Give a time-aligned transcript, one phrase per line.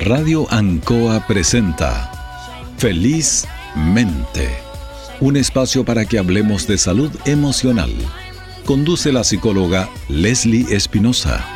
[0.00, 2.10] Radio Ancoa presenta
[2.78, 4.48] Feliz Mente,
[5.20, 7.92] un espacio para que hablemos de salud emocional.
[8.64, 11.53] Conduce la psicóloga Leslie Espinosa.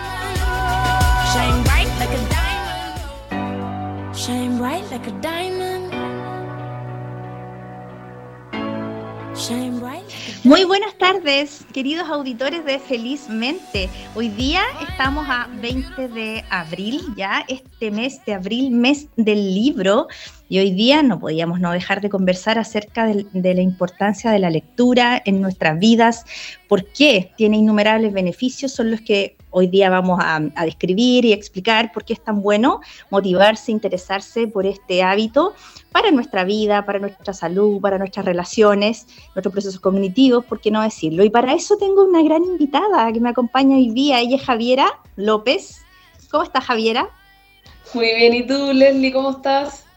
[10.49, 13.90] Muy buenas tardes, queridos auditores de Felizmente.
[14.14, 20.06] Hoy día estamos a 20 de abril, ya este mes de abril, mes del libro,
[20.48, 24.48] y hoy día no podíamos no dejar de conversar acerca de, la importancia de la
[24.48, 26.24] lectura en nuestras vidas,
[26.66, 31.93] por qué tiene innumerables beneficios, son los que hoy día vamos a, describir y explicar
[31.93, 32.80] por qué es tan bueno
[33.11, 35.55] motivarse, interesarse por este hábito
[35.93, 40.83] para nuestra vida, para nuestra salud, para nuestras relaciones, nuestros procesos cognitivos, por qué no
[40.83, 41.24] decirlo.
[41.24, 45.01] Y para eso tengo una gran invitada que me acompaña hoy día, ella es Javiera
[45.16, 45.83] López.
[46.30, 47.09] ¿Cómo estás, Javiera?
[47.95, 49.87] Muy bien, ¿y tú, Leslie, cómo estás?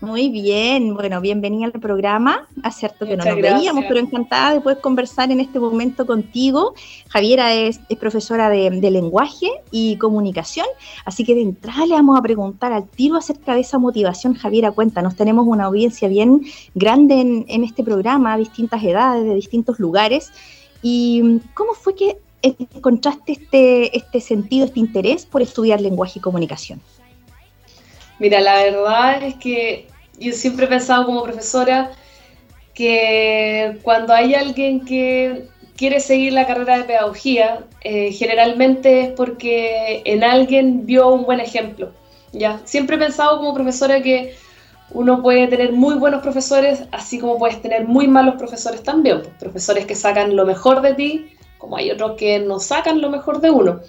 [0.00, 2.48] Muy bien, bueno, bienvenida al programa.
[2.62, 6.72] Hace cierto que no nos veíamos, pero encantada de poder conversar en este momento contigo.
[7.08, 10.64] Javiera es, profesora de, lenguaje y comunicación,
[11.04, 14.32] así que de entrada le vamos a preguntar al tiro acerca de esa motivación.
[14.32, 19.78] Javiera, cuéntanos, tenemos una audiencia bien grande en, en este programa, distintas edades, de distintos
[19.78, 20.32] lugares.
[20.80, 26.80] ¿Y cómo fue que encontraste este, este sentido, este interés por estudiar lenguaje y comunicación?
[28.20, 31.90] Mira, la verdad es que yo siempre he pensado como profesora
[32.74, 40.02] que cuando hay alguien que quiere seguir la carrera de pedagogía, eh, generalmente es porque
[40.04, 41.92] en alguien vio un buen ejemplo.
[42.32, 42.60] ¿ya?
[42.64, 44.34] Siempre he pensado como profesora que
[44.90, 49.22] uno puede tener muy buenos profesores, así como puedes tener muy malos profesores también.
[49.22, 53.08] Pues, profesores que sacan lo mejor de ti, como hay otros que no sacan lo
[53.08, 53.80] mejor de uno.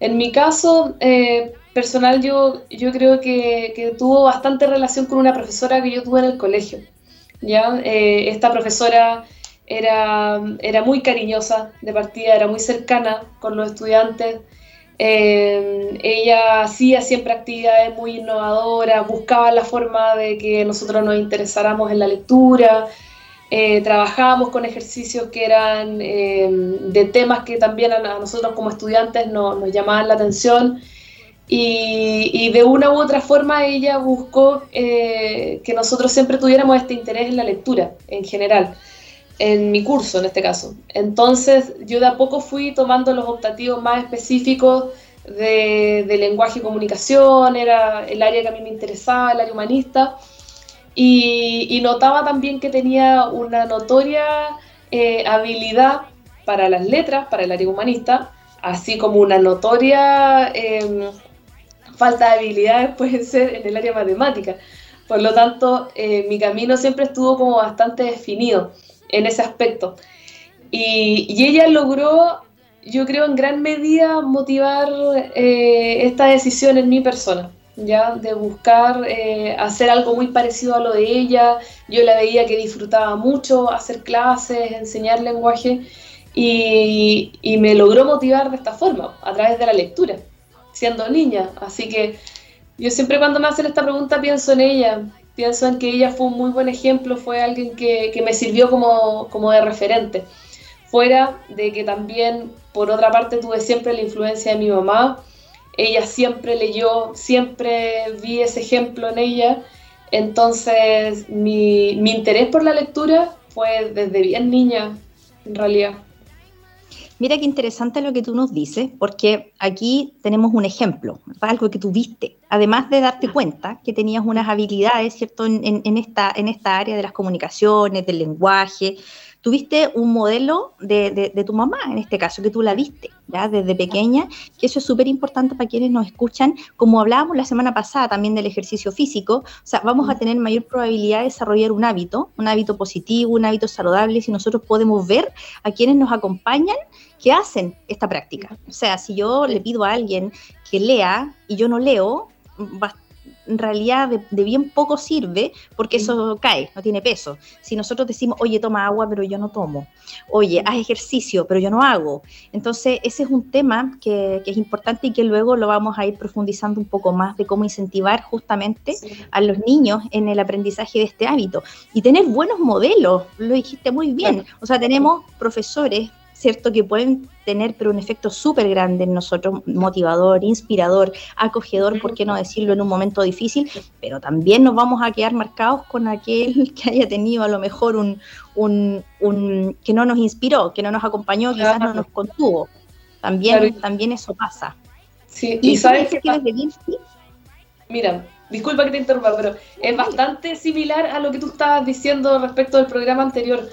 [0.00, 5.82] En mi caso, eh, personal yo, yo creo que, tuvo bastante relación con una profesora
[5.82, 6.80] que yo tuve en el colegio.
[7.40, 7.80] ¿ya?
[7.84, 9.24] Eh, esta profesora
[9.66, 14.40] era, era muy cariñosa de partida, era muy cercana con los estudiantes.
[14.98, 21.90] Eh, ella hacía siempre actividades muy innovadoras, buscaba la forma de que nosotros nos interesáramos
[21.90, 22.86] en la lectura,
[23.50, 29.72] eh, trabajábamos con ejercicios que eran de temas que también a, nosotros como estudiantes nos
[29.72, 30.82] llamaban la atención
[31.52, 37.28] y, de una u otra forma ella buscó eh, que nosotros siempre tuviéramos este interés
[37.28, 38.76] en la lectura en general,
[39.40, 40.74] en mi curso en este caso.
[40.90, 44.90] Entonces yo de a poco fui tomando los optativos más específicos
[45.24, 50.16] de, lenguaje y comunicación, era el área que a mí me interesaba, el área humanista,
[50.94, 54.24] y, notaba también que tenía una notoria
[54.92, 56.02] eh, habilidad
[56.44, 58.30] para las letras, para el área humanista,
[58.62, 61.10] así como una notoria em,
[62.00, 64.56] falta de habilidades puede ser en el área matemática.
[65.06, 68.72] Por lo tanto, eh, mi camino siempre estuvo como bastante definido
[69.10, 69.96] en ese aspecto.
[70.70, 72.42] Y, ella logró,
[72.84, 74.88] yo creo, en gran medida motivar
[75.34, 80.80] eh, esta decisión en mi persona, ya de buscar eh, hacer algo muy parecido a
[80.80, 81.58] lo de ella.
[81.88, 85.72] Yo la veía que disfrutaba mucho hacer clases, enseñar lenguaje,
[86.34, 90.14] y me logró motivar de esta forma, a través de la lectura
[90.72, 91.50] siendo niña.
[91.60, 92.18] Así que
[92.78, 95.02] yo siempre cuando me hacen esta pregunta pienso en ella,
[95.34, 99.28] pienso en que ella fue un muy buen ejemplo, fue alguien que, me sirvió como,
[99.28, 100.24] como, de referente.
[100.86, 105.22] Fuera de que también, por otra parte, tuve siempre la influencia de mi mamá,
[105.76, 109.62] ella siempre leyó, siempre vi ese ejemplo en ella,
[110.10, 114.96] entonces mi, mi interés por la lectura fue desde bien niña,
[115.44, 115.92] en realidad.
[117.20, 121.78] Mira qué interesante lo que tú nos dices, porque aquí tenemos un ejemplo, algo que
[121.78, 126.78] tú viste, además de darte cuenta que tenías unas habilidades, ¿cierto?, en, esta, en esta
[126.78, 128.96] área de las comunicaciones, del lenguaje,
[129.40, 133.74] tuviste un modelo de, tu mamá, en este caso, que tú la viste ya desde
[133.74, 134.28] pequeña,
[134.58, 136.54] que eso es súper importante para quienes nos escuchan.
[136.76, 140.64] Como hablábamos la semana pasada también del ejercicio físico, o sea, vamos a tener mayor
[140.64, 145.32] probabilidad de desarrollar un hábito, un hábito positivo, un hábito saludable, si nosotros podemos ver
[145.62, 146.76] a quienes nos acompañan
[147.22, 148.58] que hacen esta práctica.
[148.68, 150.32] O sea, si yo le pido a alguien
[150.70, 152.28] que lea y yo no leo,
[153.50, 157.36] en realidad de, bien poco sirve porque eso cae, no tiene peso.
[157.60, 159.86] Si nosotros decimos, oye, toma agua, pero yo no tomo,
[160.30, 162.22] oye, haz ejercicio, pero yo no hago.
[162.52, 166.16] Entonces, ese es un tema que, es importante y que luego lo vamos a ir
[166.16, 168.96] profundizando un poco más de cómo incentivar justamente
[169.30, 171.62] a los niños en el aprendizaje de este hábito.
[171.92, 174.44] Y tener buenos modelos, lo dijiste muy bien.
[174.60, 176.72] O sea, tenemos profesores ¿cierto?
[176.72, 182.24] Que pueden tener, pero un efecto súper grande en nosotros, motivador, inspirador, acogedor, ¿por qué
[182.24, 183.70] no decirlo en un momento difícil?
[184.00, 187.94] Pero también nos vamos a quedar marcados con aquel que haya tenido a lo mejor
[187.94, 188.18] un,
[188.54, 192.70] un, un que no nos inspiró, que no nos acompañó, quizás no nos contuvo.
[193.20, 194.74] También, también eso pasa.
[195.26, 196.08] Sí, y, sabes
[197.90, 202.38] Mira, disculpa que te interrumpa, pero es bastante similar a lo que tú estabas diciendo
[202.38, 203.68] respecto del programa anterior,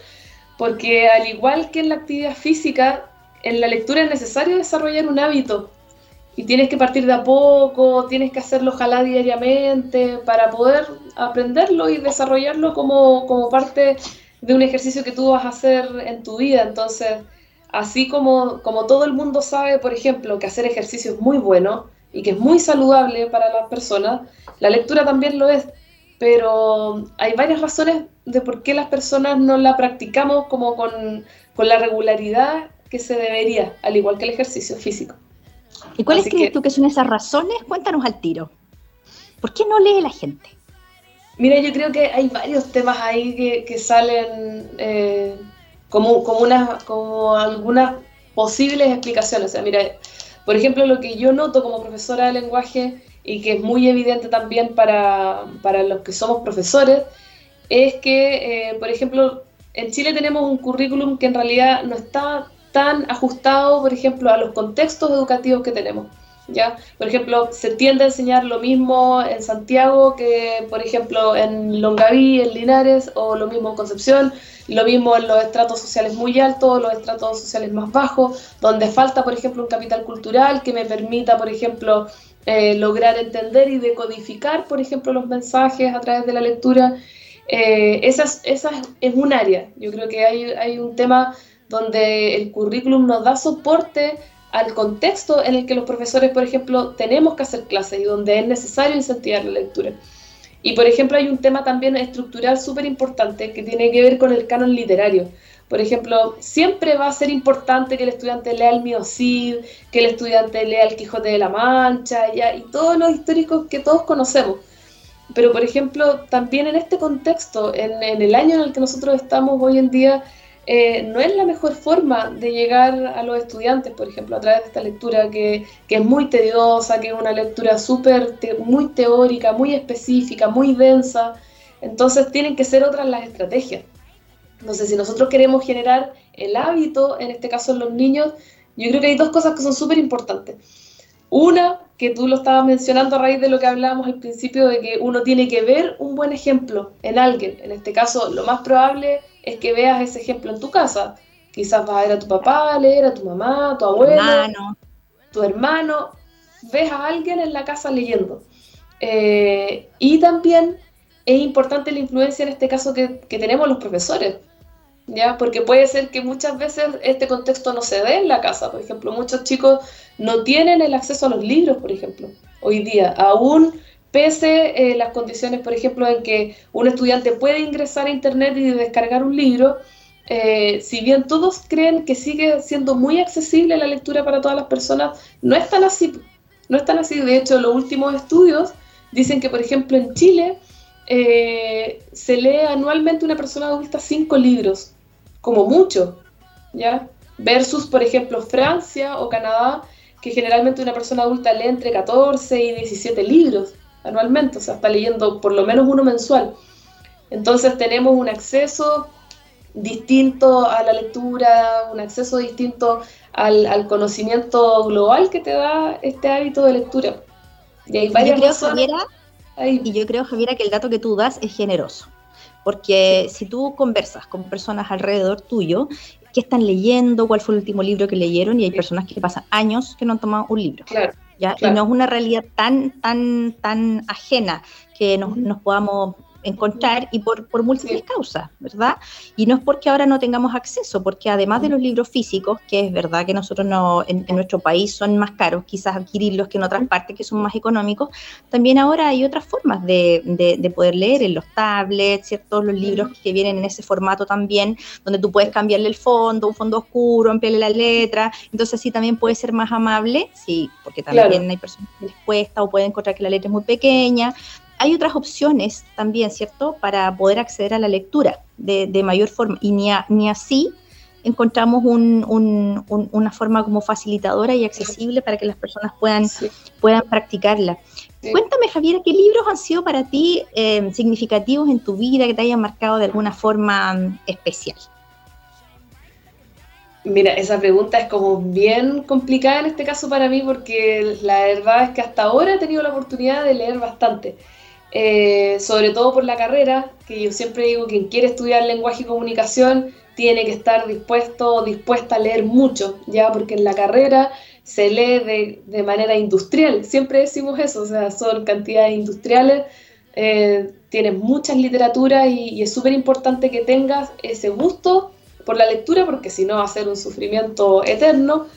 [0.58, 3.06] porque al igual que en la actividad física,
[3.44, 5.72] en la lectura es necesario desarrollar un hábito
[6.36, 11.90] y tienes que partir de a poco, tienes que hacerlo ojalá diariamente para poder aprenderlo
[11.90, 13.98] y desarrollarlo como, como parte
[14.42, 16.62] de un ejercicio que tú vas a hacer en tu vida.
[16.62, 17.18] Entonces,
[17.72, 21.88] así como, como todo el mundo sabe, por ejemplo, que hacer ejercicio es muy bueno,
[22.14, 24.22] y que es muy saludable para las personas,
[24.60, 25.68] la lectura también lo es,
[26.20, 31.26] pero hay varias razones de por qué las personas no la practicamos como con,
[31.58, 35.16] la regularidad que se debería, al igual que el ejercicio físico.
[35.98, 37.58] ¿Y cuáles crees tú que son esas razones?
[37.68, 38.52] Cuéntanos al tiro.
[39.40, 40.50] ¿Por qué no lee la gente?
[41.38, 45.36] Mira, yo creo que hay varios temas ahí que, salen eh,
[45.90, 47.96] como, como, unas, como algunas
[48.36, 49.52] posibles explicaciones.
[49.52, 49.80] O sea, mira,
[50.46, 54.30] por ejemplo, lo que yo noto como profesora de lenguaje y que es muy evidente
[54.30, 55.46] también para,
[55.88, 57.04] los que somos profesores,
[57.70, 59.44] es que, eh, por ejemplo,
[59.74, 64.38] en Chile tenemos un currículum que en realidad no está tan ajustado, por ejemplo, a
[64.38, 66.08] los contextos educativos que tenemos.
[66.48, 66.78] ¿ya?
[66.98, 72.42] Por ejemplo, se tiende a enseñar lo mismo en Santiago que, por ejemplo, en Longaví,
[72.42, 74.34] en Linares, o lo mismo en Concepción,
[74.68, 79.24] lo mismo en los estratos sociales muy altos, los estratos sociales más bajos, donde falta,
[79.24, 82.08] por ejemplo, un capital cultural que me permita, por ejemplo,
[82.46, 86.98] eh, lograr entender y decodificar, por ejemplo, los mensajes a través de la lectura.
[87.48, 88.66] Eh, esa, es
[89.14, 89.70] un área.
[89.78, 91.36] Yo creo que hay, un tema
[91.70, 94.16] donde el currículum nos da soporte
[94.52, 98.40] al contexto en el que los profesores, por ejemplo, tenemos que hacer clases y donde
[98.40, 99.92] es necesario incentivar la lectura.
[100.64, 104.34] Y por ejemplo hay un tema también estructural súper importante que tiene que ver con
[104.34, 105.30] el canon literario.
[105.70, 109.58] Por ejemplo, siempre va a ser importante que el estudiante lea el Mío Cid,
[109.92, 114.04] que el estudiante lea el Quijote de la Mancha y todos los históricos que todos
[114.04, 114.58] conocemos.
[115.34, 119.62] Pero por ejemplo, también en este contexto, en, el año en el que nosotros estamos
[119.62, 120.24] hoy en día,
[120.66, 124.62] eh, no es la mejor forma de llegar a los estudiantes, por ejemplo, a través
[124.62, 129.74] de esta lectura que, es muy tediosa, que es una lectura súper, muy teórica, muy
[129.74, 131.36] específica, muy densa.
[131.82, 133.84] Entonces tienen que ser otras las estrategias.
[134.60, 138.34] Entonces, si nosotros queremos generar el hábito, en este caso en los niños,
[138.76, 140.56] yo creo que hay dos cosas que son súper importantes.
[141.30, 144.80] Una, que tú lo estabas mencionando a raíz de lo que hablábamos al principio, de
[144.80, 147.58] que uno tiene que ver un buen ejemplo en alguien.
[147.62, 151.16] En este caso, lo más probable es que veas ese ejemplo en tu casa.
[151.52, 154.14] Quizás vas a ver a tu papá a leer, a tu mamá, a tu abuelo,
[154.14, 154.78] hermano.
[155.32, 156.10] tu hermano.
[156.72, 158.44] Ves a alguien en la casa leyendo.
[159.00, 160.78] Eh, y también
[161.26, 164.38] es importante la influencia en este caso que, que, tenemos los profesores,
[165.08, 165.38] ¿ya?
[165.38, 168.72] Porque puede ser que muchas veces este contexto no se dé en la casa.
[168.72, 169.80] Por ejemplo, muchos chicos
[170.18, 172.30] no tienen el acceso a los libros, por ejemplo,
[172.62, 173.12] hoy día.
[173.12, 173.74] Aún
[174.12, 178.72] pese eh, las condiciones, por ejemplo, en que un estudiante puede ingresar a Internet y
[178.72, 179.78] descargar un libro,
[180.30, 184.68] eh, si bien todos creen que sigue siendo muy accesible la lectura para todas las
[184.68, 186.14] personas, no es tan así.
[186.70, 187.20] No es tan así.
[187.20, 188.72] De hecho, los últimos estudios
[189.12, 190.58] dicen que, por ejemplo, en Chile
[191.08, 194.92] eh, se lee anualmente una persona adulta cinco libros,
[195.40, 196.20] como mucho,
[196.74, 197.08] ¿ya?
[197.38, 199.84] Versus, por ejemplo, Francia o Canadá,
[200.22, 204.90] que generalmente una persona adulta lee entre 14 y 17 libros anualmente, o sea, está
[204.90, 206.54] leyendo por lo menos uno mensual.
[207.30, 209.08] Entonces tenemos un acceso
[209.74, 213.02] distinto a la lectura, un acceso distinto
[213.34, 217.22] al, conocimiento global que te da este hábito de lectura.
[217.86, 218.98] Y hay varias yo creo, Javiera,
[219.66, 222.08] y yo creo, Javiera, que el dato que tú das es generoso.
[222.64, 225.88] Porque si tú conversas con personas alrededor tuyo,
[226.38, 227.28] ¿qué están leyendo?
[227.28, 228.60] ¿Cuál fue el último libro que leyeron?
[228.60, 230.86] Y hay personas que pasan años que no han tomado un libro.
[230.86, 231.12] Claro.
[231.40, 231.56] ¿ya?
[231.60, 234.62] Y no es una realidad tan, tan, tan ajena
[234.96, 236.14] que nos, nos podamos
[236.48, 238.98] encontrar y por, por múltiples causas, ¿verdad?
[239.36, 242.80] Y no es porque ahora no tengamos acceso, porque además de los libros físicos, que
[242.88, 246.64] es verdad que nosotros no, en, nuestro país son más caros, quizás adquirirlos que en
[246.64, 248.10] otras partes que son más económicos,
[248.50, 252.62] también ahora hay otras formas de, de, poder leer en los tablets, ¿cierto?
[252.62, 256.54] Los libros que vienen en ese formato también, donde tú puedes cambiarle el fondo, un
[256.54, 261.50] fondo oscuro, ampliarle la letra, entonces sí también puede ser más amable, sí, porque también
[261.50, 264.34] hay personas que les cuesta o pueden encontrar que la letra es muy pequeña,
[264.78, 269.58] hay otras opciones también, ¿cierto?, para poder acceder a la lectura de, mayor forma.
[269.62, 270.72] Y ni, ni así
[271.24, 276.26] encontramos una forma como facilitadora y accesible para que las personas puedan,
[276.80, 277.78] puedan practicarla.
[278.22, 282.42] Cuéntame, Javier, ¿qué libros han sido para ti eh, significativos en tu vida, que te
[282.42, 284.78] hayan marcado de alguna forma mm, especial?
[287.04, 291.84] Mira, esa pregunta es como bien complicada en este caso para mí porque la verdad
[291.84, 294.38] es que hasta ahora he tenido la oportunidad de leer bastante.
[294.92, 299.06] Eh, sobre todo por la carrera, que yo siempre digo, quien quiere estudiar lenguaje y
[299.06, 304.32] comunicación tiene que estar dispuesto o dispuesta a leer mucho, ya porque en la carrera
[304.64, 309.66] se lee de, manera industrial, siempre decimos eso, o sea, son cantidades industriales,
[310.16, 315.12] eh, tienes muchas literaturas y, es súper importante que tengas ese gusto
[315.46, 318.48] por la lectura, porque si no va a ser un sufrimiento eterno.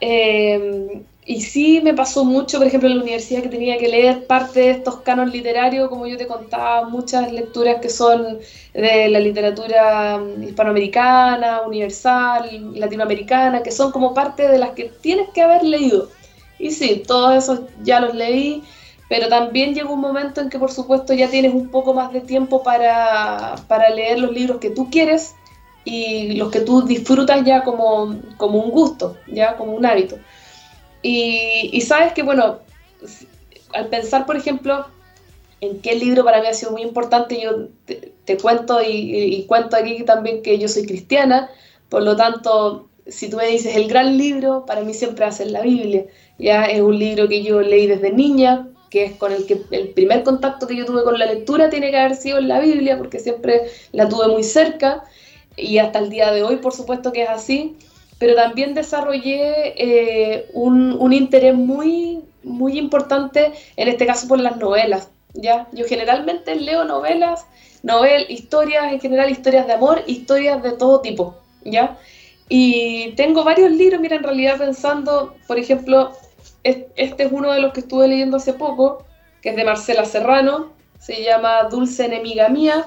[0.00, 4.26] Eh, y sí me pasó mucho, por ejemplo, en la universidad que tenía que leer
[4.26, 8.38] parte de estos canos literarios, como yo te contaba, muchas lecturas que son
[8.72, 15.42] de la literatura hispanoamericana, universal, latinoamericana, que son como parte de las que tienes que
[15.42, 16.10] haber leído.
[16.60, 18.62] Y sí, todos esos ya los leí,
[19.08, 22.20] pero también llegó un momento en que por supuesto ya tienes un poco más de
[22.20, 25.34] tiempo para, para leer los libros que tú quieres
[25.84, 30.18] y los que tú disfrutas ya como, como un gusto, ya como un hábito.
[31.08, 32.58] Y, sabes que, bueno,
[33.74, 34.86] al pensar, por ejemplo,
[35.60, 40.02] en qué libro para mí ha sido muy importante, yo te, cuento y, cuento aquí
[40.02, 41.48] también que yo soy cristiana,
[41.88, 45.32] por lo tanto, si tú me dices el gran libro, para mí siempre va a
[45.32, 46.06] ser la Biblia.
[46.40, 49.90] Ya es un libro que yo leí desde niña, que es con el que el
[49.90, 52.98] primer contacto que yo tuve con la lectura tiene que haber sido en la Biblia,
[52.98, 55.04] porque siempre la tuve muy cerca
[55.56, 57.76] y hasta el día de hoy, por supuesto que es así
[58.18, 65.10] pero también desarrollé eh, un, interés muy, muy importante, en este caso por las novelas.
[65.34, 65.68] ¿ya?
[65.72, 67.46] Yo generalmente leo novelas,
[67.82, 71.36] novel, historias, en general historias de amor, historias de todo tipo.
[71.64, 71.98] ¿ya?
[72.48, 76.12] Y tengo varios libros, mira, en realidad pensando, por ejemplo,
[76.62, 79.04] este es uno de los que estuve leyendo hace poco,
[79.42, 82.86] que es de Marcela Serrano, se llama Dulce Enemiga Mía.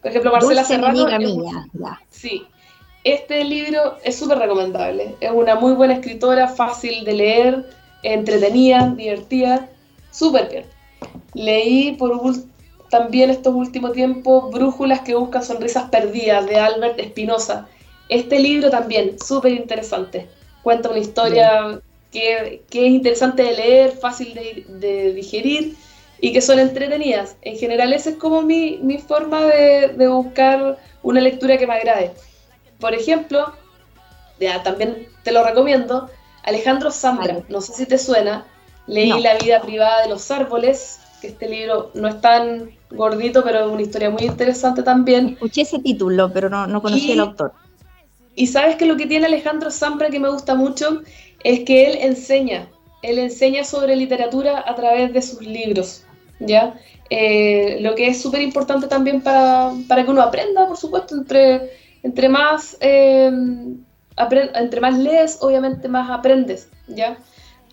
[0.00, 1.08] Por ejemplo, Marcela Dulce Serrano.
[1.08, 2.46] Enemiga Mía, Sí,
[3.04, 5.14] este libro es súper recomendable.
[5.20, 7.66] Es una muy buena escritora, fácil de leer,
[8.02, 9.68] entretenida, divertida,
[10.10, 10.64] súper bien.
[11.34, 12.20] Leí por
[12.90, 17.68] también estos últimos tiempos Brújulas que buscan sonrisas perdidas de Albert Espinosa.
[18.08, 20.28] Este libro también, súper interesante.
[20.62, 21.80] Cuenta una historia
[22.10, 25.76] que, es interesante de leer, fácil de, digerir
[26.20, 27.36] y que son entretenidas.
[27.40, 32.12] En general, esa es como mi, forma de, de buscar una lectura que me agrade.
[32.80, 33.52] Por ejemplo,
[34.40, 36.08] ya, también te lo recomiendo,
[36.42, 38.46] Alejandro Zambra, no sé si te suena,
[38.86, 43.66] leí La vida privada de los árboles, que este libro no es tan gordito, pero
[43.66, 45.30] es una historia muy interesante también.
[45.34, 47.52] Escuché ese título, pero no, no conocí el autor.
[48.34, 51.02] Y sabes que lo que tiene Alejandro Zambra que me gusta mucho
[51.44, 52.68] es que él enseña,
[53.02, 56.04] él enseña sobre literatura a través de sus libros,
[56.38, 56.74] ¿ya?
[57.10, 61.70] Eh, lo que es súper importante también para, para que uno aprenda, por supuesto, entre
[62.02, 63.84] entre más, em,
[64.54, 67.18] entre más lees, obviamente más aprendes, ¿ya?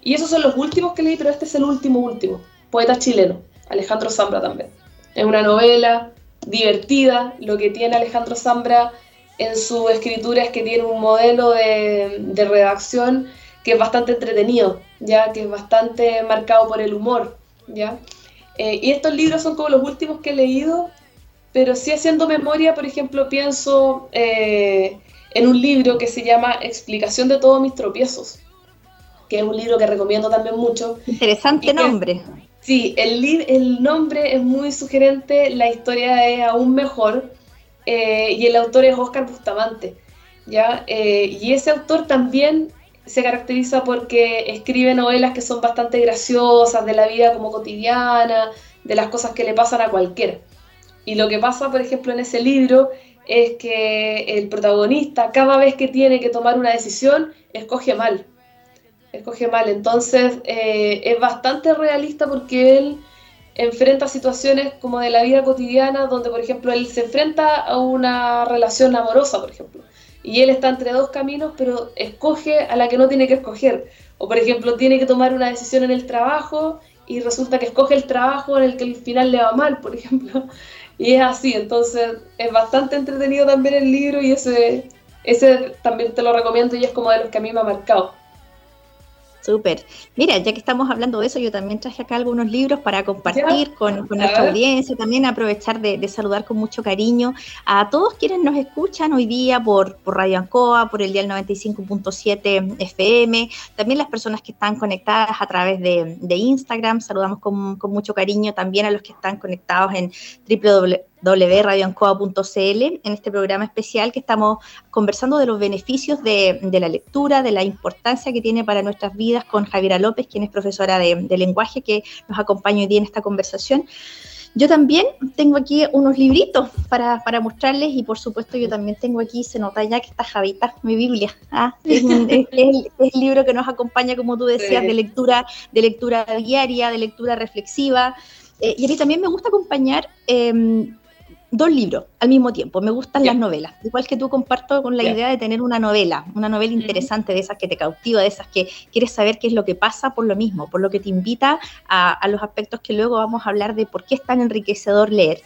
[0.01, 2.41] Y esos son los últimos que leí, pero este es el último, último.
[2.69, 4.69] Poeta chileno, Alejandro Zambra también.
[5.15, 6.11] Es una novela
[6.45, 8.93] divertida, lo que tiene Alejandro Zambra
[9.37, 13.27] en su escritura es que tiene un modelo de, redacción
[13.63, 17.97] que es bastante entretenido, ya que es bastante marcado por el humor, ya.
[18.57, 20.89] Eh, y estos libros son como los últimos que he leído
[21.57, 24.99] pero sí haciendo memoria, por ejemplo, pienso eh,
[25.31, 28.37] en un libro que se llama Explicación de todos mis tropiezos,
[29.27, 30.99] que es un libro que recomiendo también mucho.
[31.07, 32.21] Interesante nombre.
[32.59, 37.33] sí, el, el nombre es muy sugerente, la historia es aún mejor,
[37.87, 39.95] eh, y el autor es Oscar Bustamante.
[40.45, 40.83] ¿ya?
[40.85, 42.71] Eh, y ese autor también
[43.07, 48.51] se caracteriza porque escribe novelas que son bastante graciosas, de la vida como cotidiana,
[48.83, 50.37] de las cosas que le pasan a cualquiera.
[51.07, 52.89] Y lo que pasa, por ejemplo, en ese libro
[53.27, 58.25] es que el protagonista cada vez que tiene que tomar una decisión, escoge mal.
[59.13, 59.69] Escoge mal.
[59.69, 62.97] Entonces eh, es bastante realista porque él
[63.55, 68.43] enfrenta situaciones como de la vida cotidiana donde, por ejemplo, él se enfrenta a una
[68.43, 69.83] relación amorosa, por ejemplo.
[70.23, 73.89] Y él está entre dos caminos, pero escoge a la que no tiene que escoger.
[74.17, 77.95] O, por ejemplo, tiene que tomar una decisión en el trabajo y resulta que escoge
[77.95, 80.47] el trabajo en el que al final le va mal, por ejemplo.
[80.97, 84.89] Y es así, entonces es bastante entretenido también el libro y ese,
[85.23, 87.63] ese también te lo recomiendo y es como de los que a mí me ha
[87.63, 88.13] marcado.
[89.41, 89.85] Súper.
[90.15, 93.73] Mira, ya que estamos hablando de eso, yo también traje acá algunos libros para compartir
[93.75, 97.33] con, nuestra audiencia, también aprovechar de, saludar con mucho cariño
[97.65, 102.75] a todos quienes nos escuchan hoy día por, por Radio Ancoa, por el día 95.7
[102.79, 108.13] FM, también las personas que están conectadas a través de, Instagram, saludamos con, con, mucho
[108.13, 110.11] cariño también a los que están conectados en
[110.47, 114.59] www www.radioancoa.cl en este programa especial que estamos
[114.89, 119.45] conversando de los beneficios de, la lectura, de la importancia que tiene para nuestras vidas
[119.45, 123.21] con Javiera López, quien es profesora de, lenguaje que nos acompaña hoy día en esta
[123.21, 123.85] conversación.
[124.55, 125.05] Yo también
[125.35, 129.83] tengo aquí unos libritos para, mostrarles y por supuesto yo también tengo aquí, se nota
[129.83, 131.35] ya que está Javita, mi Biblia.
[131.51, 131.75] ¿ah?
[131.83, 132.03] Es,
[132.51, 137.35] el, libro que nos acompaña, como tú decías, de lectura, de lectura diaria, de lectura
[137.35, 138.15] reflexiva.
[138.59, 140.97] Eh, y a mí también me gusta acompañar em,
[141.51, 142.81] dos libros al mismo tiempo.
[142.81, 143.73] Me gustan las novelas.
[143.83, 147.39] Igual que tú comparto con la idea de tener una novela, una novela interesante de
[147.39, 150.25] esas que te cautiva, de esas que quieres saber qué es lo que pasa por
[150.25, 153.75] lo mismo, por lo que te invita a, los aspectos que luego vamos a hablar
[153.75, 155.41] de por qué es tan enriquecedor leer.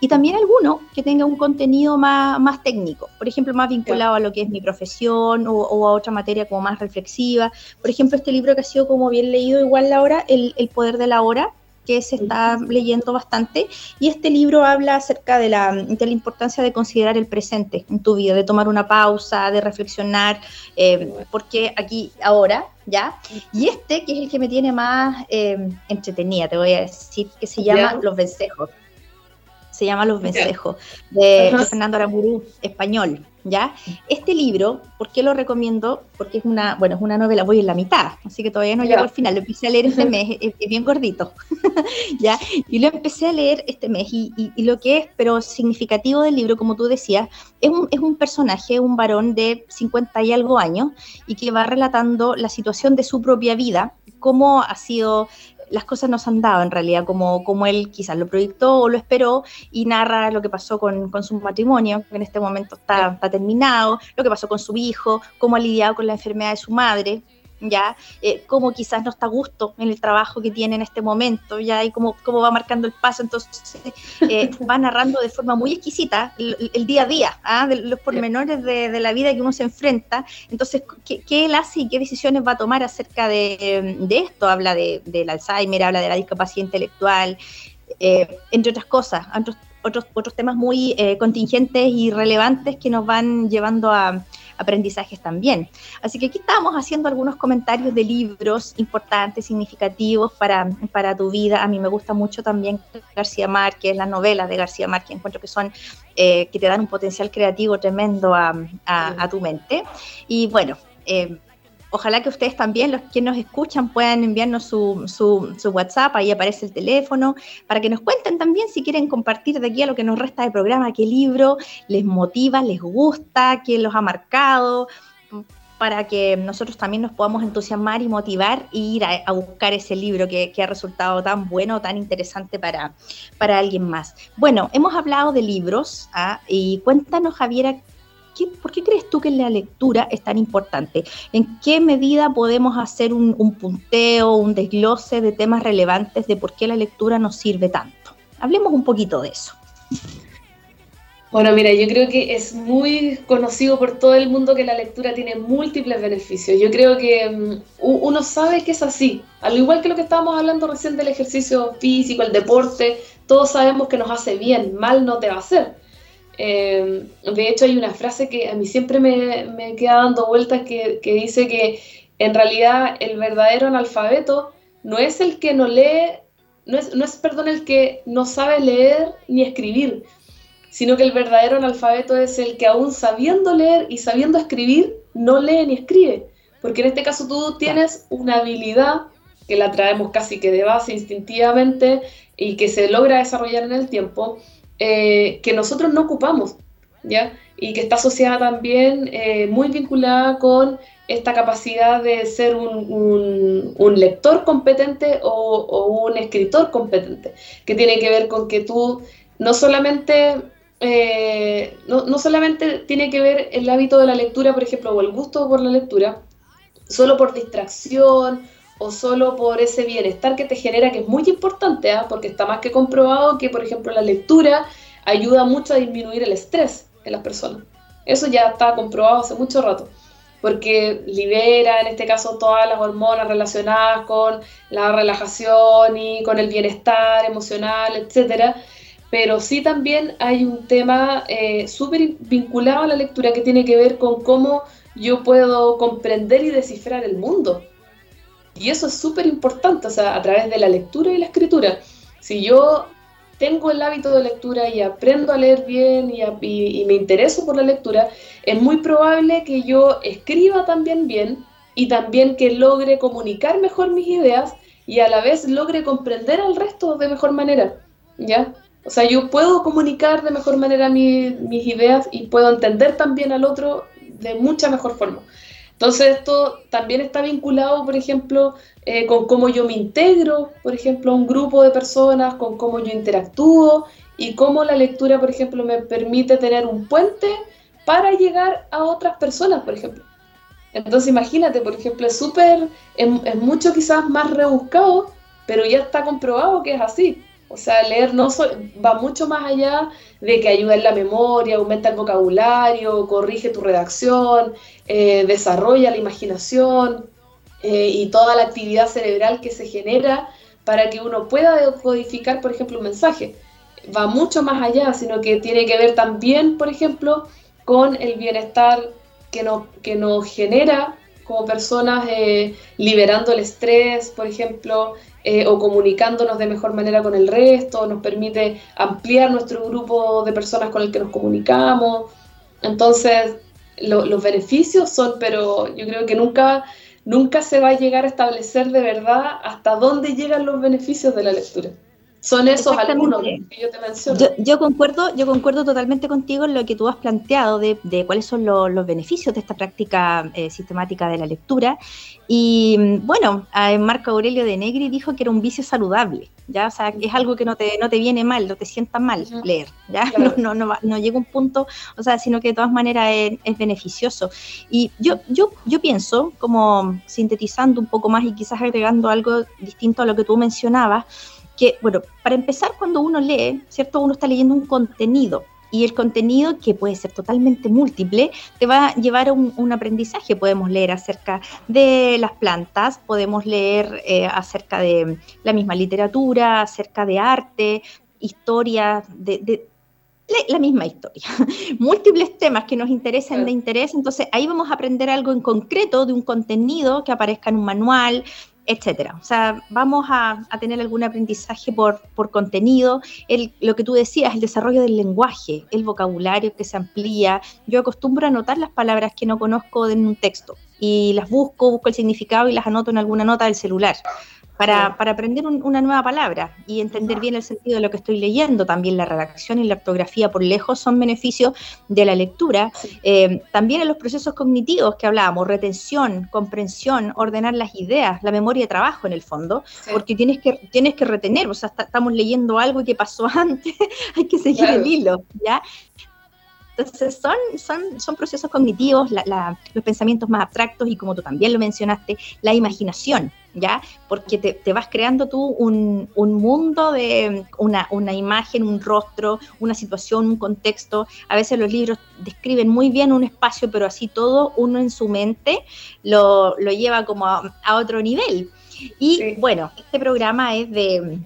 [0.00, 4.20] Y también alguno que tenga un contenido más, más técnico, por ejemplo, más vinculado a
[4.20, 7.52] lo que es mi profesión o, a otra materia como más reflexiva.
[7.80, 10.68] Por ejemplo, este libro que ha sido como bien leído igual la hora, el, el
[10.68, 11.52] poder de la hora,
[11.86, 13.68] que se está leyendo bastante.
[13.98, 18.00] Y este libro habla acerca de la, de la importancia de considerar el presente en
[18.00, 20.40] tu vida, de tomar una pausa, de reflexionar,
[20.76, 23.16] eh, porque aquí, ahora, ¿ya?
[23.52, 27.28] Y este, que es el que me tiene más eh, entretenida, te voy a decir,
[27.40, 28.70] que se llama Los Vencejos.
[29.70, 30.76] Se llama Los Vencejos,
[31.10, 33.26] de, de Fernando Aramburu, español.
[33.44, 33.74] ¿Ya?
[34.08, 36.02] Este libro, ¿por qué lo recomiendo?
[36.16, 38.84] Porque es una, bueno, es una novela, voy en la mitad, así que todavía no
[38.84, 41.32] llego al final, lo empecé a leer este mes, es, bien gordito,
[42.18, 42.38] ¿ya?
[42.68, 46.56] Y lo empecé a leer este mes y, lo que es, pero significativo del libro,
[46.56, 47.28] como tú decías,
[47.60, 50.92] es un, es un personaje, un varón de 50 y algo años
[51.26, 55.28] y que va relatando la situación de su propia vida, cómo ha sido
[55.70, 58.88] las cosas no se han dado en realidad como, como él quizás lo proyectó o
[58.88, 63.12] lo esperó y narra lo que pasó con, su matrimonio, que en este momento está,
[63.14, 66.56] está, terminado, lo que pasó con su hijo, cómo ha lidiado con la enfermedad de
[66.56, 67.22] su madre,
[67.60, 71.02] ya, eh, cómo quizás no está a gusto en el trabajo que tiene en este
[71.02, 73.76] momento, ya, y cómo, cómo va marcando el paso, entonces
[74.20, 77.66] eh, va narrando de forma muy exquisita el, día a día, ¿ah?
[77.66, 81.54] de los pormenores de, de, la vida que uno se enfrenta, entonces, ¿qué, ¿qué, él
[81.54, 84.48] hace y qué decisiones va a tomar acerca de, de esto?
[84.48, 87.38] Habla de, del Alzheimer, habla de la discapacidad intelectual,
[88.00, 89.26] eh, entre otras cosas,
[89.82, 94.24] otros, otros, temas muy eh, contingentes y relevantes que nos van llevando a
[94.58, 95.68] aprendizajes también.
[96.02, 101.62] Así que aquí estamos haciendo algunos comentarios de libros importantes, significativos para, para tu vida.
[101.62, 102.80] A mí me gusta mucho también
[103.14, 105.72] García Márquez, las novelas de García Márquez, encuentro que son,
[106.16, 108.54] eh, que te dan un potencial creativo tremendo a,
[108.86, 109.84] a, tu mente.
[110.28, 111.38] Y bueno, eh,
[111.96, 116.66] Ojalá que ustedes también, los que nos escuchan, puedan enviarnos su, su, WhatsApp, ahí aparece
[116.66, 117.36] el teléfono,
[117.68, 120.42] para que nos cuenten también si quieren compartir de aquí a lo que nos resta
[120.42, 124.88] de programa, qué libro les motiva, les gusta, quién los ha marcado,
[125.78, 130.26] para que nosotros también nos podamos entusiasmar y motivar e ir a, buscar ese libro
[130.26, 132.92] que, ha resultado tan bueno, tan interesante para,
[133.38, 134.16] para alguien más.
[134.36, 136.40] Bueno, hemos hablado de libros ¿ah?
[136.48, 137.76] y cuéntanos, Javiera,
[138.62, 141.04] ¿por qué crees tú que la lectura es tan importante?
[141.32, 146.66] ¿En qué medida podemos hacer un, punteo, un desglose de temas relevantes de por qué
[146.66, 148.14] la lectura nos sirve tanto?
[148.40, 149.54] Hablemos un poquito de eso.
[151.34, 155.14] Bueno, mira, yo creo que es muy conocido por todo el mundo que la lectura
[155.14, 156.60] tiene múltiples beneficios.
[156.60, 159.20] Yo creo que mm, uno sabe que es así.
[159.40, 163.88] Al igual que lo que estábamos hablando recién del ejercicio físico, el deporte, todos sabemos
[163.88, 165.74] que nos hace bien, mal no te va a hacer.
[166.38, 171.00] Em, de hecho, hay una frase que a mí siempre me, queda dando vueltas que,
[171.02, 171.80] que, dice que
[172.18, 176.18] en realidad el verdadero analfabeto no es el que no lee,
[176.66, 180.04] no es, no es, perdón, el que no sabe leer ni escribir,
[180.70, 185.40] sino que el verdadero analfabeto es el que aún sabiendo leer y sabiendo escribir, no
[185.40, 186.26] lee ni escribe.
[186.60, 189.02] Porque en este caso tú tienes una habilidad
[189.46, 192.00] que la traemos casi que de base instintivamente
[192.36, 194.38] y que se logra desarrollar en el tiempo,
[194.78, 196.56] eh, que nosotros no ocupamos,
[197.02, 197.32] ¿ya?
[197.56, 204.44] Y que está asociada también eh, muy vinculada con esta capacidad de ser un, lector
[204.44, 207.34] competente o, un escritor competente,
[207.64, 209.02] que tiene que ver con que tú
[209.38, 210.36] no solamente,
[210.80, 215.00] eh, no, no, solamente tiene que ver el hábito de la lectura, por ejemplo, o
[215.00, 216.22] el gusto por la lectura,
[216.88, 218.42] solo por distracción
[218.78, 222.06] o solo por ese bienestar que te genera, que es muy importante, ¿ah?
[222.08, 224.66] porque está más que comprobado que, por ejemplo, la lectura
[225.04, 227.62] ayuda mucho a disminuir el estrés en las personas.
[228.06, 229.88] Eso ya está comprobado hace mucho rato.
[230.40, 236.48] porque libera en este caso todas las hormonas relacionadas con la relajación y con el
[236.48, 238.54] bienestar emocional, etcétera.
[239.10, 243.76] Pero sí también hay un tema eh, súper vinculado a la lectura que tiene que
[243.76, 244.64] ver con cómo
[244.96, 247.62] yo puedo comprender y descifrar el mundo.
[248.58, 251.80] Y eso es súper importante, o sea, a través de la lectura y la escritura.
[252.20, 252.86] Si yo
[253.38, 257.62] tengo el hábito de lectura y aprendo a leer bien y, me intereso por la
[257.62, 258.08] lectura,
[258.44, 264.06] es muy probable que yo escriba también bien y también que logre comunicar mejor mis
[264.06, 264.54] ideas
[264.86, 267.74] y a la vez logre comprender al resto de mejor manera,
[268.18, 268.54] ¿ya?
[268.84, 273.44] O sea, yo puedo comunicar de mejor manera mis ideas y puedo entender también al
[273.44, 273.84] otro
[274.20, 275.20] de mucha mejor forma.
[275.74, 278.54] Entonces esto también está vinculado, por ejemplo,
[278.86, 282.78] eh, con cómo yo me integro, por ejemplo, a un grupo de personas, con cómo
[282.78, 287.26] yo interactúo y cómo la lectura, por ejemplo, me permite tener un puente
[287.84, 290.04] para llegar a otras personas, por ejemplo.
[290.72, 295.10] Entonces imagínate, por ejemplo, es súper, es, mucho quizás más rebuscado,
[295.46, 297.24] pero ya está comprobado que es así.
[297.54, 298.28] O sea, leer no
[298.84, 299.90] va mucho más allá
[300.20, 304.54] de que ayuda en la memoria, aumenta el vocabulario, corrige tu redacción,
[304.88, 307.06] eh, desarrolla la imaginación
[307.62, 310.30] eh, y toda la actividad cerebral que se genera
[310.64, 313.36] para que uno pueda codificar, por ejemplo, un mensaje.
[313.96, 317.28] Va mucho más allá, sino que tiene que ver también, por ejemplo,
[317.64, 318.90] con el bienestar
[319.30, 325.58] que, no, que nos genera como personas, eh, liberando el estrés, por ejemplo, eh, o
[325.58, 330.82] comunicándonos de mejor manera con el resto, nos permite ampliar nuestro grupo de personas con
[330.82, 332.12] el que nos comunicamos.
[332.60, 333.36] Entonces,
[333.78, 336.64] los beneficios son, pero yo creo que nunca,
[337.04, 341.22] nunca se va a llegar a establecer de verdad hasta dónde llegan los beneficios de
[341.22, 341.70] la lectura.
[342.24, 344.18] Son esos algunos que yo te menciono.
[344.38, 348.46] Yo, concuerdo, yo concuerdo totalmente contigo en lo que tú has planteado de, cuáles son
[348.46, 351.76] los beneficios de esta práctica eh, sistemática de la lectura.
[352.26, 353.46] Y mm, bueno,
[353.78, 356.68] Marco Aurelio de Negri dijo que era un vicio saludable, ¿ya?
[356.68, 359.26] O sea, es algo que no te, no te viene mal, no te sienta mal
[359.44, 360.04] leer, ¿ya?
[360.38, 361.66] No, no, no, llega un punto,
[361.98, 364.30] o sea, sino que de todas maneras es, es, beneficioso.
[364.70, 370.00] Y yo, yo, yo pienso, como sintetizando un poco más y quizás agregando algo distinto
[370.00, 371.04] a lo que tú mencionabas,
[371.56, 374.00] que, bueno, para empezar, cuando uno lee, ¿cierto?
[374.00, 378.86] Uno está leyendo un contenido y el contenido, que puede ser totalmente múltiple, te va
[378.86, 380.36] a llevar a un, aprendizaje.
[380.36, 387.04] Podemos leer acerca de las plantas, podemos leer eh, acerca de la misma literatura, acerca
[387.04, 387.82] de arte,
[388.20, 389.66] historia, de,
[390.48, 391.24] la misma historia,
[391.80, 396.06] múltiples temas que nos interesen de interés, entonces ahí vamos a aprender algo en concreto
[396.06, 398.24] de un contenido que aparezca en un manual,
[398.66, 399.16] etcétera.
[399.20, 404.34] O sea, vamos a, tener algún aprendizaje por, por contenido, el, lo que tú decías,
[404.34, 407.42] el desarrollo del lenguaje, el vocabulario que se amplía.
[407.66, 411.70] Yo acostumbro a anotar las palabras que no conozco en un texto y las busco,
[411.70, 413.96] busco el significado y las anoto en alguna nota del celular
[414.56, 418.64] para, aprender una nueva palabra y entender bien el sentido de lo que estoy leyendo.
[418.66, 421.54] También la redacción y la ortografía por lejos son beneficios
[421.88, 422.72] de la lectura.
[423.02, 428.64] Eh, también en los procesos cognitivos que hablábamos, retención, comprensión, ordenar las ideas, la memoria
[428.64, 432.58] de trabajo en el fondo, porque tienes que, tienes que retener, o sea, estamos leyendo
[432.58, 433.74] algo que pasó antes,
[434.16, 435.62] hay que seguir el hilo, ¿ya?
[436.76, 441.58] Entonces son, son, son procesos cognitivos, los pensamientos más abstractos y como tú también lo
[441.58, 443.80] mencionaste, la imaginación, ¿ya?
[444.08, 450.26] Porque te, vas creando tú un, mundo de una, una, imagen, un rostro, una situación,
[450.26, 451.06] un contexto.
[451.28, 455.08] A veces los libros describen muy bien un espacio, pero así todo uno en su
[455.08, 455.60] mente
[456.02, 458.50] lo, lleva como a, otro nivel.
[458.98, 461.18] Y bueno, este programa es de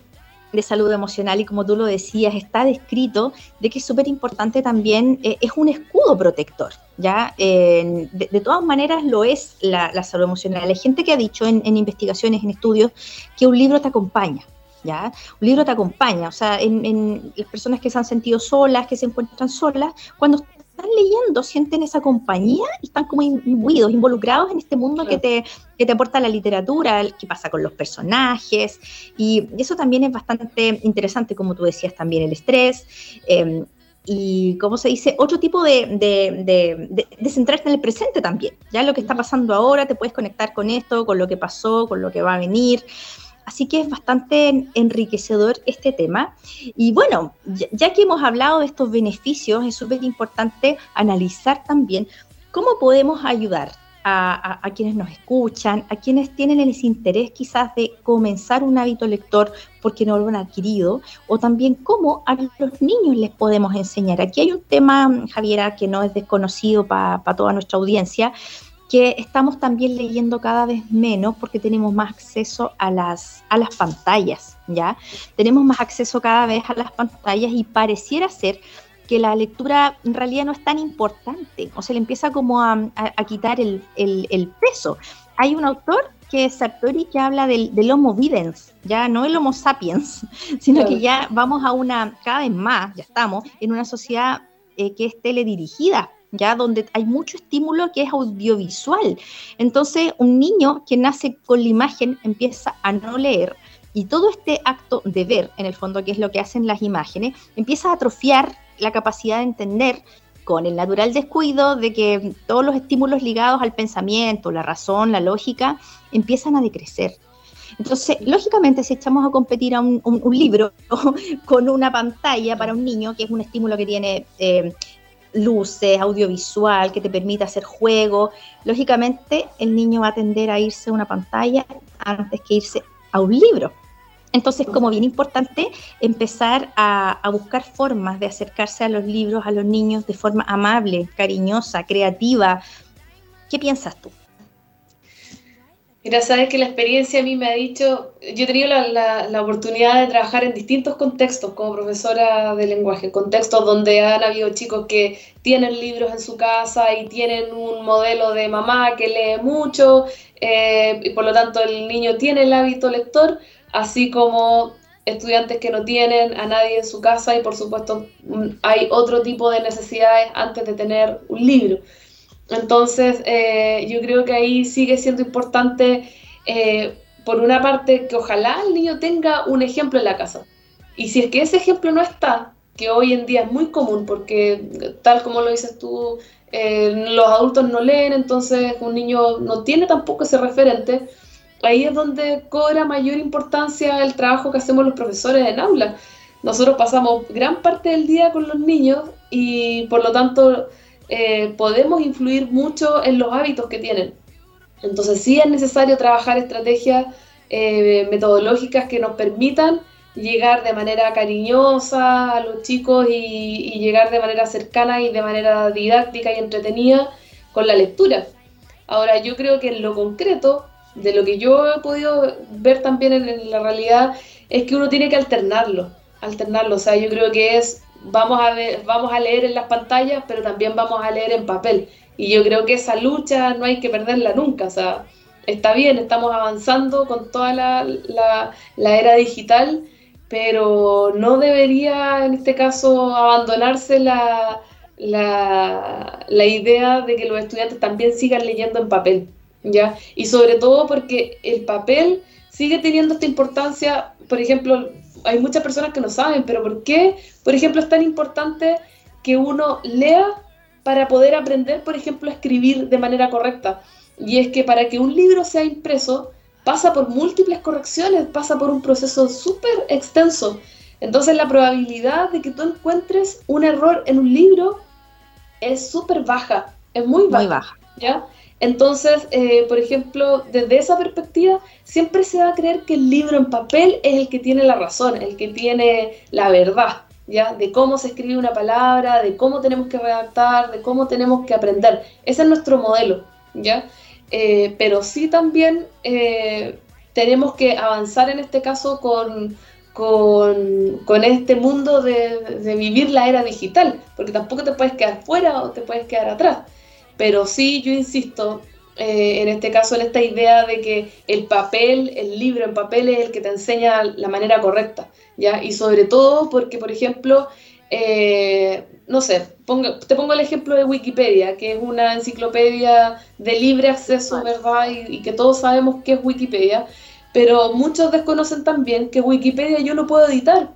[0.52, 4.62] de salud emocional y como tú lo decías, está descrito de que es súper importante
[4.62, 7.34] también, eh, es un escudo protector, ¿ya?
[7.36, 10.68] de, todas maneras lo es la, salud emocional.
[10.68, 12.92] Hay gente que ha dicho en, investigaciones, en estudios,
[13.36, 14.44] que un libro te acompaña,
[14.84, 15.12] ¿ya?
[15.40, 18.86] Un libro te acompaña, o sea, en, en, las personas que se han sentido solas,
[18.86, 20.44] que se encuentran solas, cuando
[20.78, 25.44] están leyendo, sienten esa compañía y están como imbuidos, involucrados en este mundo que, te,
[25.76, 28.78] que te aporta la literatura, qué pasa con los personajes.
[29.16, 32.86] Y eso también es bastante interesante, como tú decías, también el estrés.
[33.26, 33.64] Em,
[34.04, 38.54] y, como se dice, otro tipo de, de, de, centrarte en el presente también.
[38.72, 41.86] Ya lo que está pasando ahora, te puedes conectar con esto, con lo que pasó,
[41.88, 42.84] con lo que va a venir.
[43.48, 46.34] Así que es bastante enriquecedor este tema.
[46.76, 47.32] Y bueno,
[47.72, 52.06] ya, que hemos hablado de estos beneficios, es súper importante analizar también
[52.50, 53.72] cómo podemos ayudar
[54.04, 59.52] a, quienes nos escuchan, a quienes tienen el interés quizás de comenzar un hábito lector
[59.82, 64.20] porque no lo han adquirido, o también cómo a los niños les podemos enseñar.
[64.20, 68.32] Aquí hay un tema, Javiera, que no es desconocido para toda nuestra audiencia,
[68.88, 73.76] que estamos también leyendo cada vez menos porque tenemos más acceso a las, a las
[73.76, 74.96] pantallas, ¿ya?
[75.36, 78.60] Tenemos más acceso cada vez a las pantallas y pareciera ser
[79.06, 82.90] que la lectura en realidad no es tan importante, o se le empieza como a,
[83.26, 83.82] quitar el,
[84.60, 84.98] peso.
[85.36, 89.52] Hay un autor que es Sartori que habla del, Homo videns, ya no el Homo
[89.52, 90.26] sapiens,
[90.60, 94.42] sino que ya vamos a una, cada vez más, ya estamos, en una sociedad
[94.76, 99.18] eh, que es teledirigida, ya donde hay mucho estímulo que es audiovisual.
[99.58, 103.56] Entonces, un niño que nace con la imagen empieza a no leer,
[103.94, 106.82] y todo este acto de ver, en el fondo, que es lo que hacen las
[106.82, 110.04] imágenes, empieza a atrofiar la capacidad de entender
[110.44, 115.20] con el natural descuido de que todos los estímulos ligados al pensamiento, la razón, la
[115.20, 115.78] lógica,
[116.12, 117.16] empiezan a decrecer.
[117.78, 120.72] Entonces, lógicamente, si echamos a competir a un, libro
[121.44, 124.72] con una pantalla para un niño, que es un estímulo que tiene eh,
[125.32, 128.30] luces, audiovisual, que te permite hacer juego,
[128.64, 131.66] lógicamente el niño va a tender a irse a una pantalla
[131.98, 133.72] antes que irse a un libro.
[134.32, 135.68] Entonces, como bien importante,
[136.00, 141.08] empezar a, buscar formas de acercarse a los libros, a los niños de forma amable,
[141.16, 142.62] cariñosa, creativa.
[143.50, 144.10] ¿Qué piensas tú?
[146.08, 150.00] Mira, sabes que la experiencia a mí me ha dicho, yo he tenido la, oportunidad
[150.00, 155.20] de trabajar en distintos contextos como profesora de lenguaje, contextos donde han habido chicos que
[155.42, 160.06] tienen libros en su casa y tienen un modelo de mamá que lee mucho
[160.40, 163.38] eh, y por lo tanto el niño tiene el hábito lector,
[163.72, 164.72] así como
[165.04, 168.06] estudiantes que no tienen a nadie en su casa y por supuesto
[168.62, 171.80] hay otro tipo de necesidades antes de tener un libro.
[172.50, 176.10] Entonces eh, yo creo que ahí sigue siendo importante,
[176.46, 180.44] eh, por una parte, que ojalá el niño tenga un ejemplo en la casa.
[180.96, 184.06] Y si es que ese ejemplo no está, que hoy en día es muy común,
[184.06, 186.18] porque tal como lo dices tú,
[186.52, 191.08] eh, los adultos no leen, entonces un niño no tiene tampoco ese referente,
[191.62, 195.96] ahí es donde cobra mayor importancia el trabajo que hacemos los profesores en aula.
[196.42, 200.68] Nosotros pasamos gran parte del día con los niños y por lo tanto
[201.08, 204.14] eh, podemos influir mucho en los hábitos que tienen.
[204.82, 207.06] Entonces sí es necesario trabajar estrategias
[207.50, 209.80] eh, metodológicas que nos permitan
[210.14, 215.22] llegar de manera cariñosa a los chicos y, y, llegar de manera cercana y de
[215.22, 217.10] manera didáctica y entretenida
[217.52, 218.26] con la lectura.
[218.86, 223.12] Ahora yo creo que en lo concreto de lo que yo he podido ver también
[223.12, 224.14] en, la realidad
[224.48, 225.90] es que uno tiene que alternarlo,
[226.20, 229.66] alternarlo, o sea, yo creo que es, vamos a, ver, vamos a leer en las
[229.66, 231.88] pantallas, pero también vamos a leer en papel.
[232.16, 235.04] Y yo creo que esa lucha no hay que perderla nunca, o sea,
[235.46, 237.86] está bien, estamos avanzando con toda la,
[238.76, 239.84] la, era digital,
[240.28, 244.60] pero no debería en este caso abandonarse la,
[244.98, 249.28] la, la idea de que los estudiantes también sigan leyendo en papel.
[249.62, 249.96] ¿ya?
[250.14, 254.90] Y sobre todo porque el papel sigue teniendo esta importancia, por ejemplo,
[255.24, 258.76] hay muchas personas que no saben, pero ¿por qué, por ejemplo, es tan importante
[259.22, 260.26] que uno lea
[260.82, 263.82] para poder aprender, por ejemplo, a escribir de manera correcta?
[264.18, 266.32] Y es que para que un libro sea impreso,
[266.64, 270.60] pasa por múltiples correcciones, pasa por un proceso súper extenso.
[271.00, 274.78] Entonces la probabilidad de que tú encuentres un error en un libro
[275.60, 277.38] es súper baja, es muy baja.
[277.38, 277.78] Muy baja.
[277.98, 278.26] ¿ya?
[278.60, 283.36] Entonces, eh, por ejemplo, desde esa perspectiva, siempre se va a creer que el libro
[283.36, 287.54] en papel es el que tiene la razón, el que tiene la verdad, ¿ya?
[287.54, 291.54] De cómo se escribe una palabra, de cómo tenemos que redactar, de cómo tenemos que
[291.54, 292.02] aprender.
[292.24, 293.88] Ese es nuestro modelo, ¿ya?
[294.30, 296.78] Eh, pero sí también eh,
[297.12, 299.56] tenemos que avanzar en este caso con,
[299.92, 305.62] con, este mundo de, de vivir la era digital, porque tampoco te puedes quedar fuera
[305.62, 306.58] o te puedes quedar atrás.
[307.18, 308.62] Pero sí, yo insisto,
[308.96, 313.10] eh, en este caso, en esta idea de que el papel, el libro en papel
[313.10, 315.62] es el que te enseña la manera correcta, ¿ya?
[315.62, 317.48] Y sobre todo porque, por ejemplo,
[317.90, 319.40] eh, no sé,
[320.06, 324.88] te pongo el ejemplo de Wikipedia, que es una enciclopedia de libre acceso, ¿verdad?
[324.90, 326.86] Y, y, que todos sabemos que es Wikipedia,
[327.32, 330.70] pero muchos desconocen también que Wikipedia yo lo puedo editar.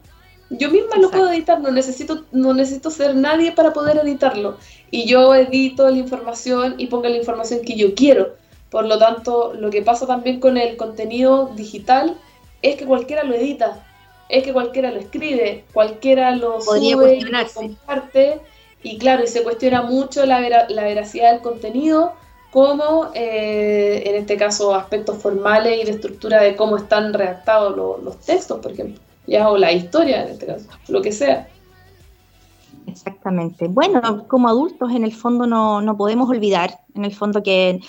[0.59, 4.59] Yo misma lo puedo editar, no necesito, no necesito ser nadie para poder editarlo.
[4.91, 8.35] Y yo edito la información y pongo la información que yo quiero.
[8.71, 12.19] Por lo tanto, lo que pasa también con el contenido digital
[12.61, 13.87] es que cualquiera lo edita,
[14.29, 18.41] es que cualquiera lo escribe, cualquiera lo sube y lo comparte.
[18.83, 22.12] Y claro, y se cuestiona mucho la, la veracidad del contenido,
[22.51, 28.19] como eh, en este caso aspectos formales y de estructura de cómo están redactados los
[28.21, 31.49] textos, por ejemplo ya o la historia en este caso, lo que sea.
[32.87, 33.69] Exactamente.
[33.69, 37.81] Bueno, como adultos en el fondo no, no podemos olvidar, en el fondo que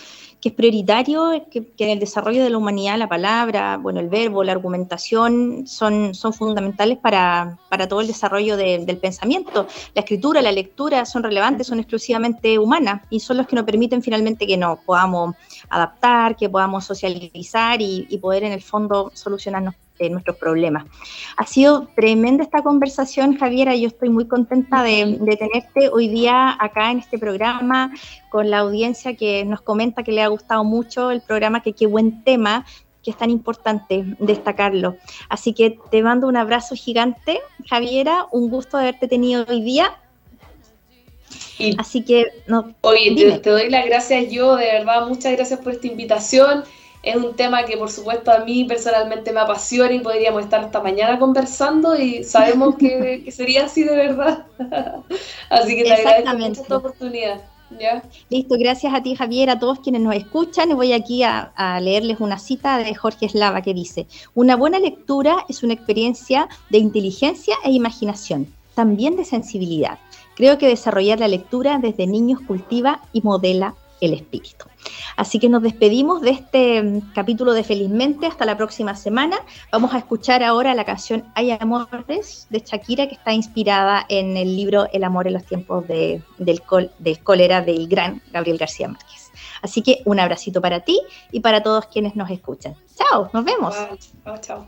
[0.44, 4.44] que es prioritario que, en el desarrollo de la humanidad la palabra, bueno, el verbo,
[4.44, 9.68] la argumentación son, son fundamentales para, todo el desarrollo del pensamiento.
[9.96, 14.02] La escritura, la lectura son relevantes, son exclusivamente humanas y son los que nos permiten
[14.02, 15.34] finalmente que nos podamos
[15.70, 19.76] adaptar, que podamos socializar y poder en el fondo solucionarnos
[20.10, 20.86] nuestros problemas.
[21.38, 23.76] Ha sido tremenda esta conversación, Javiera.
[23.76, 27.92] Yo estoy muy contenta de, tenerte hoy día acá en este programa
[28.30, 31.88] con la audiencia que nos comenta que le ha gustado mucho el programa, que qué
[31.88, 32.66] buen tema
[33.04, 34.96] que es tan importante destacarlo.
[35.28, 39.98] Así que te mando un abrazo gigante, Javiera, un gusto haberte tenido hoy día.
[41.78, 42.74] Así que, no.
[42.82, 46.64] Oye, te, te, doy las gracias yo, de verdad, muchas gracias por esta invitación.
[47.04, 50.82] Es un tema que por supuesto a mí personalmente me apasiona y podríamos estar hasta
[50.82, 54.46] mañana conversando y sabemos que, sería así de verdad.
[55.50, 57.42] así que te agradezco mucho esta oportunidad.
[58.30, 60.76] Listo, gracias a ti Javier, a todos quienes nos escuchan.
[60.76, 65.46] Voy aquí a, a, leerles una cita de Jorge Eslava que dice, una buena lectura
[65.50, 69.98] es una experiencia de inteligencia e imaginación, también de sensibilidad.
[70.36, 74.66] Creo que desarrollar la lectura desde niños cultiva y modela el espíritu.
[75.16, 79.38] Así que nos despedimos de este mm, capítulo de Felizmente hasta la próxima semana.
[79.72, 84.56] Vamos a escuchar ahora la canción Hay Amores de Shakira que está inspirada en el
[84.56, 86.62] libro El amor en los tiempos de, del,
[87.24, 89.32] cólera del gran Gabriel García Márquez.
[89.62, 91.00] Así que un abracito para ti
[91.32, 92.76] y para todos quienes nos escuchan.
[92.96, 93.76] Chao, nos vemos.
[94.42, 94.68] chao.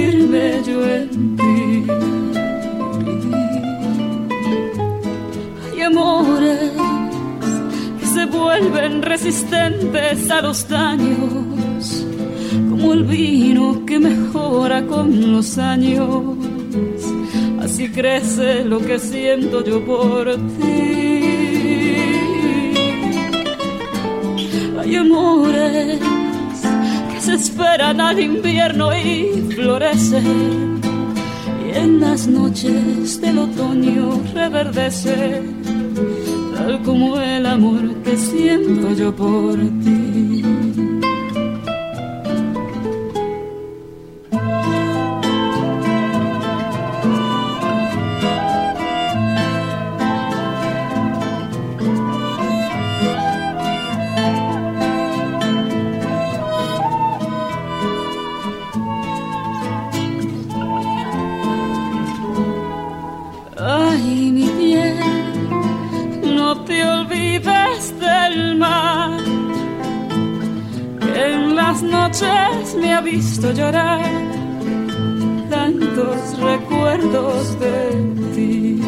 [0.00, 1.86] fundirme yo en ti.
[5.72, 6.72] Hay amores
[8.00, 12.06] que se vuelven resistentes a los daños,
[12.70, 16.36] como el vino que mejora con los años.
[17.60, 21.20] Así crece lo que siento yo por ti.
[24.78, 26.00] Hay amores
[27.34, 30.80] esperan al invierno y florecen.
[31.66, 35.42] Y en las noches del otoño reverdece,
[36.54, 40.39] tal como el amor que siento yo por ti.
[72.76, 74.04] Me ha visto llorar
[75.48, 77.80] tantos recuerdos de
[78.34, 78.80] ti.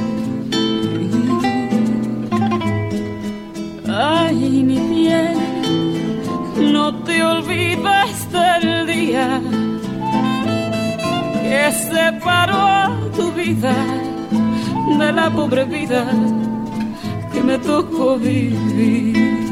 [3.89, 9.41] Ay, mi bien, no te olvides del día
[11.43, 13.75] que separó tu vida
[14.99, 16.05] de la pobre vida
[17.33, 19.52] que me tocó vivir.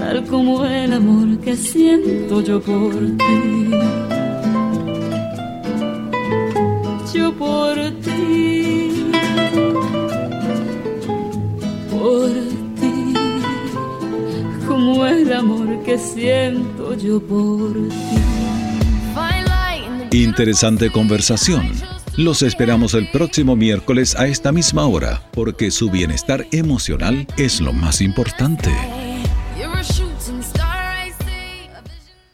[0.00, 3.70] tal como el amor que siento yo por ti.
[7.14, 9.12] Yo por ti,
[11.90, 12.30] por
[12.80, 13.14] ti,
[14.66, 18.20] como el amor que siento yo por ti.
[20.12, 21.70] Interesante conversación.
[22.16, 27.72] Los esperamos el próximo miércoles a esta misma hora, porque su bienestar emocional es lo
[27.72, 28.70] más importante.